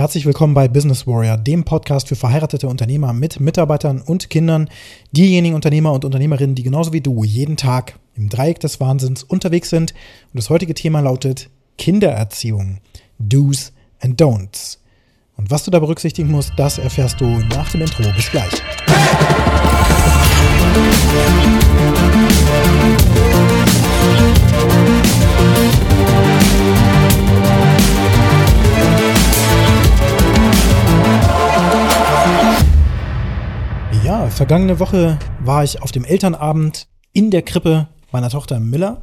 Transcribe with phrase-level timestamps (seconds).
[0.00, 4.70] Herzlich willkommen bei Business Warrior, dem Podcast für verheiratete Unternehmer mit Mitarbeitern und Kindern,
[5.12, 9.68] diejenigen Unternehmer und Unternehmerinnen, die genauso wie du jeden Tag im Dreieck des Wahnsinns unterwegs
[9.68, 9.92] sind.
[10.32, 12.78] Und das heutige Thema lautet Kindererziehung,
[13.18, 14.78] Do's and Don'ts.
[15.36, 18.02] Und was du da berücksichtigen musst, das erfährst du nach dem Intro.
[18.16, 18.52] Bis gleich.
[21.76, 22.29] Ja,
[34.40, 39.02] vergangene Woche war ich auf dem Elternabend in der Krippe meiner Tochter Miller.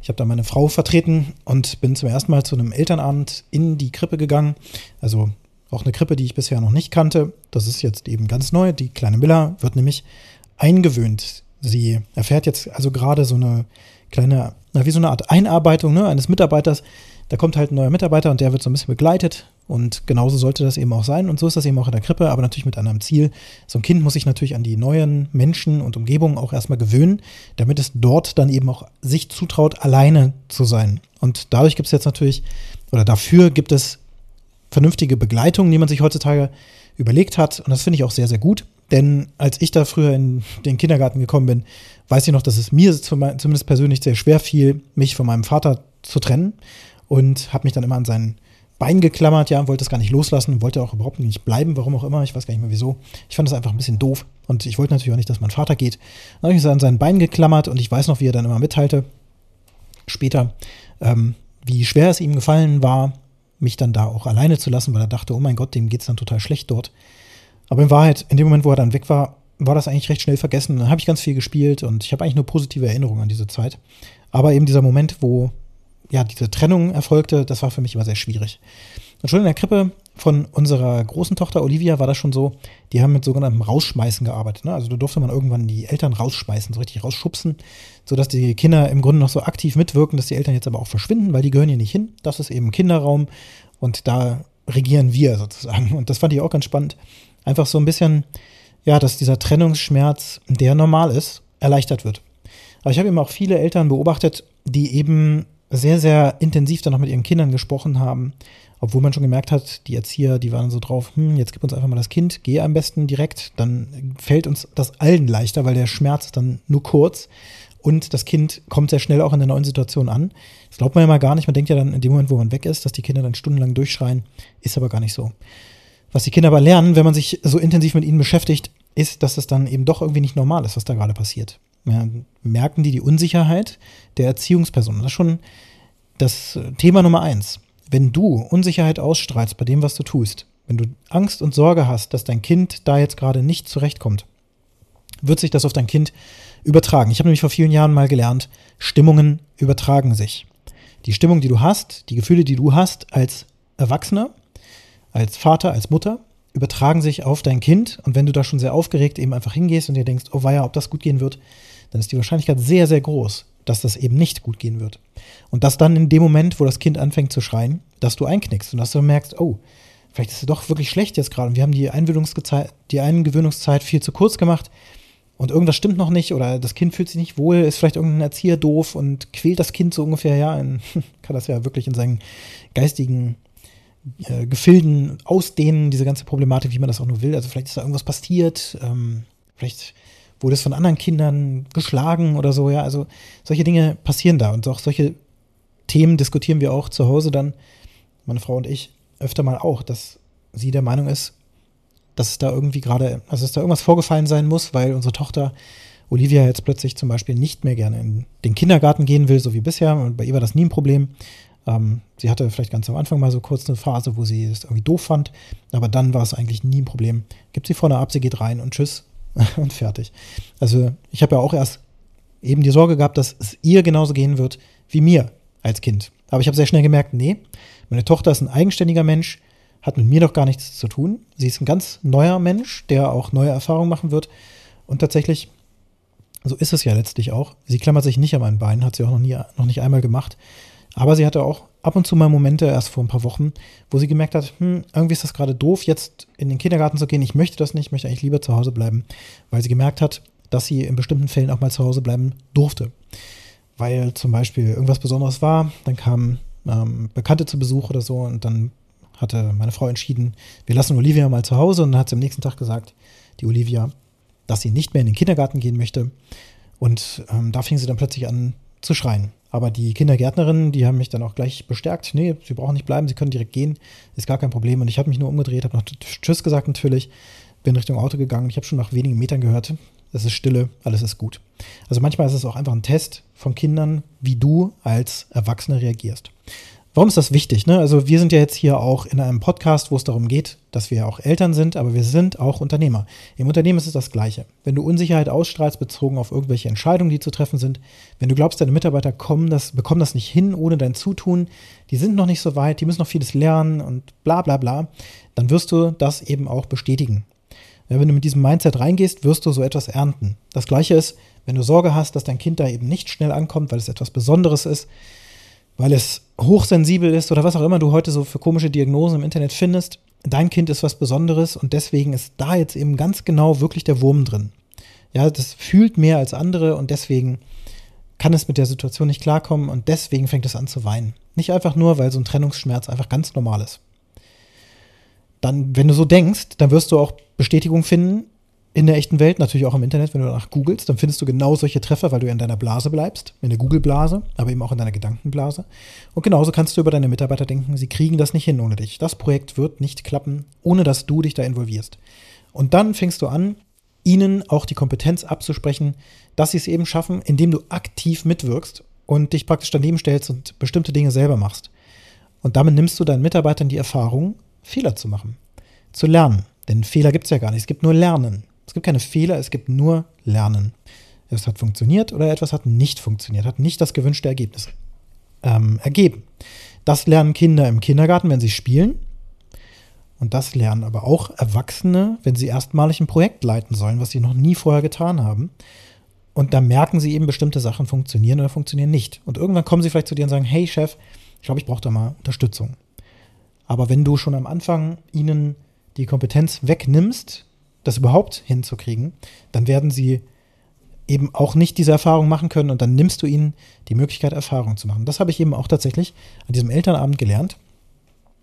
[0.00, 3.78] Ich habe da meine Frau vertreten und bin zum ersten Mal zu einem Elternabend in
[3.78, 4.54] die Krippe gegangen.
[5.00, 5.30] Also
[5.72, 7.32] auch eine Krippe, die ich bisher noch nicht kannte.
[7.50, 8.72] Das ist jetzt eben ganz neu.
[8.72, 10.04] Die kleine Miller wird nämlich
[10.56, 11.42] eingewöhnt.
[11.60, 13.64] Sie erfährt jetzt also gerade so eine
[14.12, 16.84] kleine, na, wie so eine Art Einarbeitung ne, eines Mitarbeiters.
[17.28, 19.46] Da kommt halt ein neuer Mitarbeiter und der wird so ein bisschen begleitet.
[19.68, 21.28] Und genauso sollte das eben auch sein.
[21.28, 23.32] Und so ist das eben auch in der Krippe, aber natürlich mit einem Ziel.
[23.66, 27.20] So ein Kind muss sich natürlich an die neuen Menschen und Umgebungen auch erstmal gewöhnen,
[27.56, 31.00] damit es dort dann eben auch sich zutraut, alleine zu sein.
[31.18, 32.44] Und dadurch gibt es jetzt natürlich,
[32.92, 33.98] oder dafür gibt es
[34.70, 36.50] vernünftige Begleitung, die man sich heutzutage
[36.96, 37.58] überlegt hat.
[37.58, 38.66] Und das finde ich auch sehr, sehr gut.
[38.92, 41.64] Denn als ich da früher in den Kindergarten gekommen bin,
[42.08, 45.82] weiß ich noch, dass es mir zumindest persönlich sehr schwer fiel, mich von meinem Vater
[46.02, 46.52] zu trennen.
[47.08, 48.36] Und habe mich dann immer an sein
[48.78, 52.04] Bein geklammert, ja, wollte es gar nicht loslassen, wollte auch überhaupt nicht bleiben, warum auch
[52.04, 52.96] immer, ich weiß gar nicht mehr wieso.
[53.28, 54.26] Ich fand das einfach ein bisschen doof.
[54.46, 55.94] Und ich wollte natürlich auch nicht, dass mein Vater geht.
[56.40, 58.44] Dann habe ich mich an sein Bein geklammert und ich weiß noch, wie er dann
[58.44, 59.04] immer mitteilte,
[60.06, 60.54] später,
[61.00, 61.34] ähm,
[61.64, 63.14] wie schwer es ihm gefallen war,
[63.58, 66.02] mich dann da auch alleine zu lassen, weil er dachte, oh mein Gott, dem geht
[66.02, 66.92] es dann total schlecht dort.
[67.68, 70.20] Aber in Wahrheit, in dem Moment, wo er dann weg war, war das eigentlich recht
[70.20, 70.76] schnell vergessen.
[70.78, 73.46] Dann habe ich ganz viel gespielt und ich habe eigentlich nur positive Erinnerungen an diese
[73.46, 73.78] Zeit.
[74.30, 75.50] Aber eben dieser Moment, wo
[76.10, 78.60] ja diese Trennung erfolgte, das war für mich immer sehr schwierig.
[79.22, 82.52] Und schon in der Krippe von unserer großen Tochter Olivia war das schon so,
[82.92, 84.64] die haben mit sogenanntem Rausschmeißen gearbeitet.
[84.64, 84.74] Ne?
[84.74, 87.56] Also da durfte man irgendwann die Eltern rausschmeißen, so richtig rausschubsen,
[88.04, 90.86] sodass die Kinder im Grunde noch so aktiv mitwirken, dass die Eltern jetzt aber auch
[90.86, 92.12] verschwinden, weil die gehören hier nicht hin.
[92.22, 93.28] Das ist eben Kinderraum
[93.80, 95.92] und da regieren wir sozusagen.
[95.92, 96.96] Und das fand ich auch ganz spannend.
[97.44, 98.24] Einfach so ein bisschen,
[98.84, 102.20] ja, dass dieser Trennungsschmerz, der normal ist, erleichtert wird.
[102.82, 107.00] Aber ich habe eben auch viele Eltern beobachtet, die eben sehr, sehr intensiv dann noch
[107.00, 108.32] mit ihren Kindern gesprochen haben,
[108.80, 111.72] obwohl man schon gemerkt hat, die Erzieher, die waren so drauf, hm, jetzt gib uns
[111.72, 115.74] einfach mal das Kind, geh am besten direkt, dann fällt uns das allen leichter, weil
[115.74, 117.28] der Schmerz ist dann nur kurz
[117.86, 120.32] und das Kind kommt sehr schnell auch in der neuen Situation an.
[120.68, 121.46] Das glaubt man ja mal gar nicht.
[121.46, 123.34] Man denkt ja dann in dem Moment, wo man weg ist, dass die Kinder dann
[123.34, 124.24] stundenlang durchschreien.
[124.60, 125.30] Ist aber gar nicht so.
[126.10, 129.38] Was die Kinder aber lernen, wenn man sich so intensiv mit ihnen beschäftigt, ist, dass
[129.38, 131.60] es dann eben doch irgendwie nicht normal ist, was da gerade passiert.
[131.86, 132.06] Ja,
[132.42, 133.78] merken die die Unsicherheit
[134.16, 134.96] der Erziehungsperson.
[134.96, 135.38] Das ist schon
[136.18, 137.60] das Thema Nummer eins.
[137.90, 142.12] Wenn du Unsicherheit ausstrahlst bei dem, was du tust, wenn du Angst und Sorge hast,
[142.12, 144.26] dass dein Kind da jetzt gerade nicht zurechtkommt,
[145.22, 146.12] wird sich das auf dein Kind
[146.64, 147.10] übertragen.
[147.10, 148.48] Ich habe nämlich vor vielen Jahren mal gelernt,
[148.78, 150.46] Stimmungen übertragen sich.
[151.06, 154.30] Die Stimmung, die du hast, die Gefühle, die du hast als Erwachsener,
[155.12, 156.18] als Vater, als Mutter,
[156.52, 158.00] übertragen sich auf dein Kind.
[158.02, 160.64] Und wenn du da schon sehr aufgeregt eben einfach hingehst und dir denkst, oh weia,
[160.64, 161.38] ob das gut gehen wird,
[161.90, 164.98] dann ist die Wahrscheinlichkeit sehr, sehr groß, dass das eben nicht gut gehen wird.
[165.50, 168.72] Und dass dann in dem Moment, wo das Kind anfängt zu schreien, dass du einknickst
[168.72, 169.58] und dass du merkst, oh,
[170.12, 171.48] vielleicht ist es doch wirklich schlecht jetzt gerade.
[171.48, 171.90] Und wir haben die,
[172.90, 174.70] die Eingewöhnungszeit viel zu kurz gemacht
[175.38, 178.22] und irgendwas stimmt noch nicht oder das Kind fühlt sich nicht wohl, ist vielleicht irgendein
[178.22, 180.80] Erzieher doof und quält das Kind so ungefähr, ja, in,
[181.22, 182.20] kann das ja wirklich in seinen
[182.74, 183.36] geistigen
[184.24, 187.34] äh, Gefilden ausdehnen, diese ganze Problematik, wie man das auch nur will.
[187.34, 189.24] Also vielleicht ist da irgendwas passiert, ähm,
[189.56, 189.94] vielleicht
[190.40, 192.82] wurde es von anderen Kindern geschlagen oder so, ja.
[192.82, 193.06] Also
[193.44, 195.14] solche Dinge passieren da und auch solche
[195.86, 197.54] Themen diskutieren wir auch zu Hause dann,
[198.26, 200.18] meine Frau und ich, öfter mal auch, dass
[200.52, 201.34] sie der Meinung ist,
[202.16, 205.52] dass es da irgendwie gerade, also dass da irgendwas vorgefallen sein muss, weil unsere Tochter
[206.08, 209.60] Olivia jetzt plötzlich zum Beispiel nicht mehr gerne in den Kindergarten gehen will, so wie
[209.60, 209.96] bisher.
[209.96, 211.08] Und bei ihr war das nie ein Problem.
[211.66, 214.64] Ähm, sie hatte vielleicht ganz am Anfang mal so kurz eine Phase, wo sie es
[214.64, 215.32] irgendwie doof fand,
[215.72, 217.24] aber dann war es eigentlich nie ein Problem.
[217.52, 219.04] Gibt sie vorne ab, sie geht rein und tschüss
[219.56, 220.12] und fertig.
[220.60, 221.80] Also ich habe ja auch erst
[222.42, 226.12] eben die Sorge gehabt, dass es ihr genauso gehen wird wie mir als Kind.
[226.28, 227.38] Aber ich habe sehr schnell gemerkt, nee,
[227.88, 229.40] meine Tochter ist ein eigenständiger Mensch,
[229.82, 231.20] hat mit mir doch gar nichts zu tun.
[231.36, 234.28] Sie ist ein ganz neuer Mensch, der auch neue Erfahrungen machen wird.
[234.86, 235.48] Und tatsächlich,
[236.42, 237.54] so ist es ja letztlich auch.
[237.66, 240.00] Sie klammert sich nicht an meinen Beinen, hat sie auch noch, nie, noch nicht einmal
[240.00, 240.36] gemacht.
[240.96, 243.52] Aber sie hatte auch ab und zu mal Momente, erst vor ein paar Wochen,
[243.90, 247.06] wo sie gemerkt hat, hm, irgendwie ist das gerade doof, jetzt in den Kindergarten zu
[247.06, 247.22] gehen.
[247.22, 249.04] Ich möchte das nicht, ich möchte eigentlich lieber zu Hause bleiben,
[249.50, 252.92] weil sie gemerkt hat, dass sie in bestimmten Fällen auch mal zu Hause bleiben durfte.
[253.76, 258.44] Weil zum Beispiel irgendwas Besonderes war, dann kamen ähm, Bekannte zu Besuch oder so und
[258.46, 258.72] dann
[259.18, 260.34] hatte meine Frau entschieden,
[260.64, 262.94] wir lassen Olivia mal zu Hause und dann hat sie am nächsten Tag gesagt,
[263.40, 263.90] die Olivia,
[264.46, 266.10] dass sie nicht mehr in den Kindergarten gehen möchte.
[266.78, 269.32] Und ähm, da fing sie dann plötzlich an zu schreien.
[269.50, 272.14] Aber die Kindergärtnerinnen, die haben mich dann auch gleich bestärkt.
[272.14, 273.78] Nee, sie brauchen nicht bleiben, sie können direkt gehen,
[274.16, 274.80] ist gar kein Problem.
[274.80, 277.10] Und ich habe mich nur umgedreht, habe noch Tschüss gesagt natürlich,
[277.62, 278.50] bin Richtung Auto gegangen.
[278.50, 279.74] Ich habe schon nach wenigen Metern gehört,
[280.12, 281.40] es ist Stille, alles ist gut.
[281.88, 286.30] Also manchmal ist es auch einfach ein Test von Kindern, wie du als Erwachsene reagierst.
[286.96, 287.66] Warum ist das wichtig?
[287.66, 287.78] Ne?
[287.78, 290.90] Also wir sind ja jetzt hier auch in einem Podcast, wo es darum geht, dass
[290.90, 293.04] wir auch Eltern sind, aber wir sind auch Unternehmer.
[293.36, 294.46] Im Unternehmen ist es das Gleiche.
[294.64, 297.80] Wenn du Unsicherheit ausstrahlst bezogen auf irgendwelche Entscheidungen, die zu treffen sind,
[298.18, 301.48] wenn du glaubst, deine Mitarbeiter kommen das, bekommen das nicht hin ohne dein Zutun,
[301.90, 304.88] die sind noch nicht so weit, die müssen noch vieles lernen und bla bla bla,
[305.34, 307.26] dann wirst du das eben auch bestätigen.
[307.90, 310.38] Wenn du mit diesem Mindset reingehst, wirst du so etwas ernten.
[310.54, 313.70] Das Gleiche ist, wenn du Sorge hast, dass dein Kind da eben nicht schnell ankommt,
[313.70, 314.88] weil es etwas Besonderes ist,
[315.76, 319.24] weil es hochsensibel ist oder was auch immer du heute so für komische Diagnosen im
[319.24, 319.98] Internet findest.
[320.22, 324.00] Dein Kind ist was Besonderes und deswegen ist da jetzt eben ganz genau wirklich der
[324.00, 324.50] Wurm drin.
[325.12, 327.38] Ja, das fühlt mehr als andere und deswegen
[328.18, 331.14] kann es mit der Situation nicht klarkommen und deswegen fängt es an zu weinen.
[331.34, 333.80] Nicht einfach nur, weil so ein Trennungsschmerz einfach ganz normal ist.
[335.40, 338.24] Dann, wenn du so denkst, dann wirst du auch Bestätigung finden
[338.76, 341.24] in der echten Welt, natürlich auch im Internet, wenn du danach googelst, dann findest du
[341.24, 344.70] genau solche Treffer, weil du in deiner Blase bleibst, in der Google-Blase, aber eben auch
[344.70, 345.64] in deiner Gedankenblase.
[346.12, 348.98] Und genauso kannst du über deine Mitarbeiter denken, sie kriegen das nicht hin ohne dich.
[348.98, 351.96] Das Projekt wird nicht klappen, ohne dass du dich da involvierst.
[352.52, 353.56] Und dann fängst du an,
[354.04, 355.94] ihnen auch die Kompetenz abzusprechen,
[356.36, 360.58] dass sie es eben schaffen, indem du aktiv mitwirkst und dich praktisch daneben stellst und
[360.58, 361.70] bestimmte Dinge selber machst.
[362.42, 365.38] Und damit nimmst du deinen Mitarbeitern die Erfahrung, Fehler zu machen,
[365.92, 366.44] zu lernen.
[366.68, 368.44] Denn Fehler gibt es ja gar nicht, es gibt nur Lernen.
[368.76, 370.74] Es gibt keine Fehler, es gibt nur Lernen.
[371.30, 374.68] Es hat funktioniert oder etwas hat nicht funktioniert, hat nicht das gewünschte Ergebnis
[375.42, 376.24] ähm, ergeben.
[376.84, 378.98] Das lernen Kinder im Kindergarten, wenn sie spielen.
[380.18, 384.20] Und das lernen aber auch Erwachsene, wenn sie erstmalig ein Projekt leiten sollen, was sie
[384.20, 385.48] noch nie vorher getan haben.
[386.34, 389.22] Und da merken sie eben, bestimmte Sachen funktionieren oder funktionieren nicht.
[389.24, 390.98] Und irgendwann kommen sie vielleicht zu dir und sagen, hey Chef,
[391.40, 392.74] ich glaube, ich brauche da mal Unterstützung.
[393.66, 395.56] Aber wenn du schon am Anfang ihnen
[395.96, 397.45] die Kompetenz wegnimmst,
[397.86, 399.12] das überhaupt hinzukriegen,
[399.52, 400.22] dann werden sie
[401.08, 403.54] eben auch nicht diese Erfahrung machen können und dann nimmst du ihnen
[403.88, 405.04] die Möglichkeit, Erfahrung zu machen.
[405.04, 406.14] Das habe ich eben auch tatsächlich
[406.48, 407.56] an diesem Elternabend gelernt.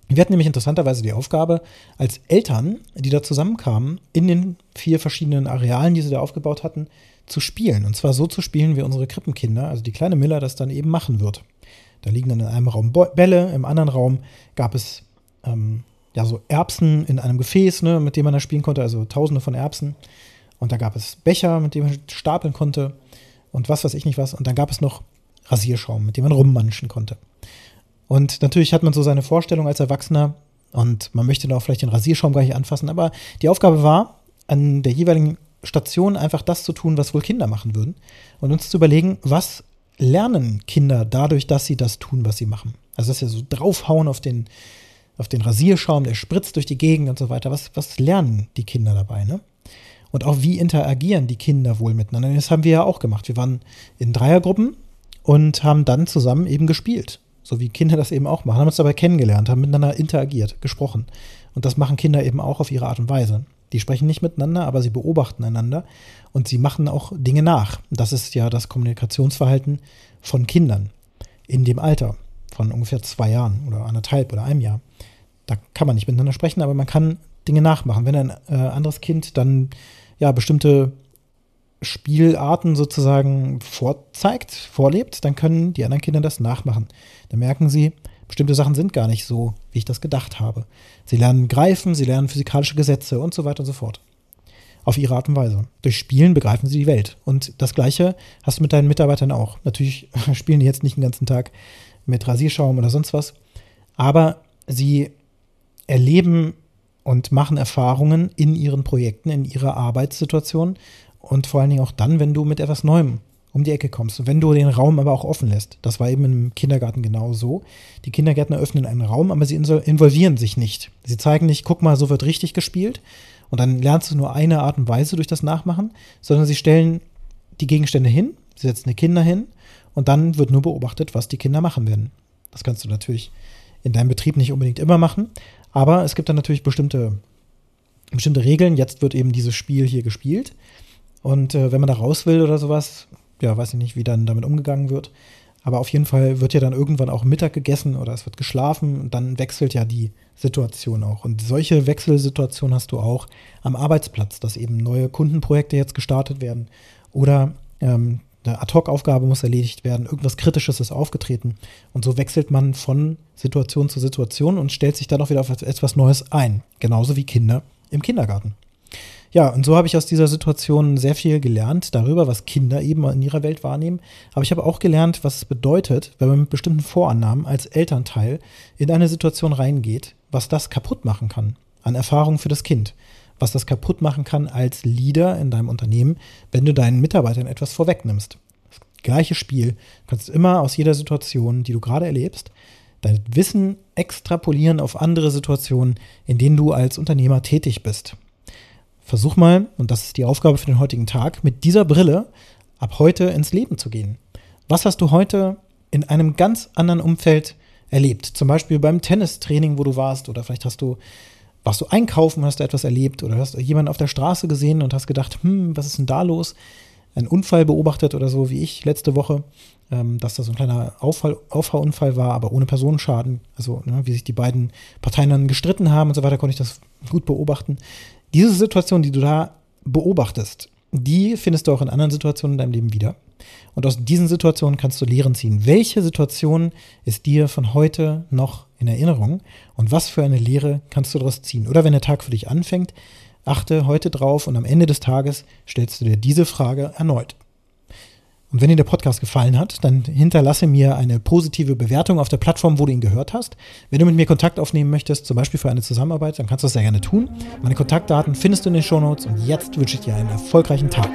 [0.07, 1.61] Wir hatten nämlich interessanterweise die Aufgabe,
[1.97, 6.87] als Eltern, die da zusammenkamen, in den vier verschiedenen Arealen, die sie da aufgebaut hatten,
[7.25, 7.85] zu spielen.
[7.85, 10.89] Und zwar so zu spielen, wie unsere Krippenkinder, also die kleine Miller, das dann eben
[10.89, 11.43] machen wird.
[12.01, 14.19] Da liegen dann in einem Raum Bälle, im anderen Raum
[14.55, 15.03] gab es
[15.45, 15.83] ähm,
[16.15, 19.41] ja, so Erbsen in einem Gefäß, ne, mit dem man da spielen konnte, also tausende
[19.41, 19.95] von Erbsen.
[20.59, 22.93] Und da gab es Becher, mit denen man stapeln konnte
[23.51, 24.33] und was weiß ich nicht was.
[24.33, 25.01] Und dann gab es noch
[25.45, 27.17] Rasierschaum, mit dem man rummanschen konnte.
[28.07, 30.35] Und natürlich hat man so seine Vorstellung als Erwachsener
[30.71, 33.11] und man möchte dann auch vielleicht den Rasierschaum gar nicht anfassen, aber
[33.41, 37.75] die Aufgabe war, an der jeweiligen Station einfach das zu tun, was wohl Kinder machen
[37.75, 37.95] würden
[38.41, 39.63] und uns zu überlegen, was
[39.97, 42.73] lernen Kinder dadurch, dass sie das tun, was sie machen.
[42.95, 44.47] Also dass sie so draufhauen auf den
[45.17, 47.51] auf den Rasierschaum, der spritzt durch die Gegend und so weiter.
[47.51, 49.39] Was, was lernen die Kinder dabei, ne?
[50.11, 52.33] Und auch wie interagieren die Kinder wohl miteinander?
[52.33, 53.27] Das haben wir ja auch gemacht.
[53.27, 53.61] Wir waren
[53.97, 54.77] in Dreiergruppen
[55.23, 57.19] und haben dann zusammen eben gespielt.
[57.41, 58.59] So wie Kinder das eben auch machen.
[58.59, 61.07] Haben uns dabei kennengelernt, haben miteinander interagiert, gesprochen.
[61.55, 63.43] Und das machen Kinder eben auch auf ihre Art und Weise.
[63.73, 65.83] Die sprechen nicht miteinander, aber sie beobachten einander
[66.31, 67.81] und sie machen auch Dinge nach.
[67.89, 69.79] Das ist ja das Kommunikationsverhalten
[70.21, 70.91] von Kindern
[71.47, 72.15] in dem Alter
[72.53, 74.79] von ungefähr zwei Jahren oder anderthalb oder einem Jahr.
[75.45, 77.17] Da kann man nicht miteinander sprechen, aber man kann
[77.47, 78.05] Dinge nachmachen.
[78.05, 79.69] Wenn ein äh, anderes Kind dann
[80.19, 80.93] ja bestimmte
[81.81, 86.87] Spielarten sozusagen vorzeigt, vorlebt, dann können die anderen Kinder das nachmachen.
[87.29, 87.91] Dann merken sie,
[88.27, 90.65] bestimmte Sachen sind gar nicht so, wie ich das gedacht habe.
[91.05, 93.99] Sie lernen greifen, sie lernen physikalische Gesetze und so weiter und so fort.
[94.85, 95.63] Auf ihre Art und Weise.
[95.81, 97.17] Durch Spielen begreifen sie die Welt.
[97.23, 99.57] Und das Gleiche hast du mit deinen Mitarbeitern auch.
[99.63, 101.51] Natürlich spielen die jetzt nicht den ganzen Tag
[102.05, 103.33] mit Rasierschaum oder sonst was.
[103.95, 105.11] Aber sie
[105.87, 106.53] erleben
[107.03, 110.77] und machen Erfahrungen in ihren Projekten, in ihrer Arbeitssituation
[111.19, 113.19] und vor allen Dingen auch dann, wenn du mit etwas Neuem
[113.51, 115.77] um die Ecke kommst wenn du den Raum aber auch offen lässt.
[115.83, 117.61] Das war eben im Kindergarten genau so.
[118.03, 120.89] Die Kindergärtner öffnen einen Raum, aber sie involvieren sich nicht.
[121.05, 122.99] Sie zeigen nicht, guck mal, so wird richtig gespielt
[123.51, 127.01] und dann lernst du nur eine Art und Weise durch das Nachmachen, sondern sie stellen
[127.61, 129.45] die Gegenstände hin, sie setzen die Kinder hin
[129.95, 132.11] und dann wird nur beobachtet, was die Kinder machen werden.
[132.51, 133.31] Das kannst du natürlich
[133.83, 135.29] in deinem Betrieb nicht unbedingt immer machen,
[135.71, 137.17] aber es gibt dann natürlich bestimmte,
[138.11, 138.77] bestimmte Regeln.
[138.77, 140.53] Jetzt wird eben dieses Spiel hier gespielt
[141.21, 143.07] und äh, wenn man da raus will oder sowas,
[143.41, 145.11] ja, weiß ich nicht, wie dann damit umgegangen wird.
[145.63, 148.99] aber auf jeden Fall wird ja dann irgendwann auch Mittag gegessen oder es wird geschlafen
[148.99, 151.23] und dann wechselt ja die Situation auch.
[151.23, 153.27] Und solche Wechselsituationen hast du auch
[153.61, 156.67] am Arbeitsplatz, dass eben neue Kundenprojekte jetzt gestartet werden
[157.11, 161.55] oder ähm, eine Ad-Hoc-Aufgabe muss erledigt werden, irgendwas Kritisches ist aufgetreten.
[161.93, 165.49] Und so wechselt man von Situation zu Situation und stellt sich dann auch wieder auf
[165.49, 166.63] etwas Neues ein.
[166.79, 168.55] Genauso wie Kinder im Kindergarten.
[169.31, 173.03] Ja, und so habe ich aus dieser Situation sehr viel gelernt darüber, was Kinder eben
[173.09, 173.99] in ihrer Welt wahrnehmen.
[174.33, 178.39] Aber ich habe auch gelernt, was es bedeutet, wenn man mit bestimmten Vorannahmen als Elternteil
[178.77, 182.93] in eine Situation reingeht, was das kaputt machen kann an Erfahrung für das Kind.
[183.39, 186.17] Was das kaputt machen kann als Leader in deinem Unternehmen,
[186.51, 188.37] wenn du deinen Mitarbeitern etwas vorwegnimmst.
[188.69, 189.71] Das gleiche Spiel.
[189.71, 192.51] Du kannst immer aus jeder Situation, die du gerade erlebst,
[193.01, 198.15] dein Wissen extrapolieren auf andere Situationen, in denen du als Unternehmer tätig bist.
[199.01, 202.27] Versuch mal, und das ist die Aufgabe für den heutigen Tag, mit dieser Brille
[202.79, 204.17] ab heute ins Leben zu gehen.
[204.69, 205.57] Was hast du heute
[205.91, 207.55] in einem ganz anderen Umfeld
[207.89, 208.25] erlebt?
[208.25, 210.97] Zum Beispiel beim Tennistraining, wo du warst, oder vielleicht hast du,
[211.63, 214.93] warst du einkaufen, hast du etwas erlebt, oder hast jemanden auf der Straße gesehen und
[214.93, 216.55] hast gedacht, hm, was ist denn da los?
[217.15, 219.43] Ein Unfall beobachtet oder so, wie ich letzte Woche,
[219.91, 223.39] ähm, dass da so ein kleiner Auffall, Auffahrunfall war, aber ohne Personenschaden.
[223.55, 226.57] Also, ne, wie sich die beiden Parteien dann gestritten haben und so weiter, konnte ich
[226.57, 227.77] das gut beobachten.
[228.33, 229.55] Diese Situation, die du da
[229.85, 233.15] beobachtest, die findest du auch in anderen Situationen in deinem Leben wieder.
[233.75, 235.65] Und aus diesen Situationen kannst du Lehren ziehen.
[235.65, 236.71] Welche Situation
[237.05, 239.41] ist dir von heute noch in Erinnerung
[239.75, 241.67] und was für eine Lehre kannst du daraus ziehen?
[241.67, 242.93] Oder wenn der Tag für dich anfängt,
[243.45, 247.35] achte heute drauf und am Ende des Tages stellst du dir diese Frage erneut.
[248.51, 252.37] Und wenn dir der Podcast gefallen hat, dann hinterlasse mir eine positive Bewertung auf der
[252.37, 253.57] Plattform, wo du ihn gehört hast.
[253.89, 256.67] Wenn du mit mir Kontakt aufnehmen möchtest, zum Beispiel für eine Zusammenarbeit, dann kannst du
[256.67, 257.31] das sehr gerne tun.
[257.63, 261.09] Meine Kontaktdaten findest du in den Shownotes und jetzt wünsche ich dir einen erfolgreichen Tag.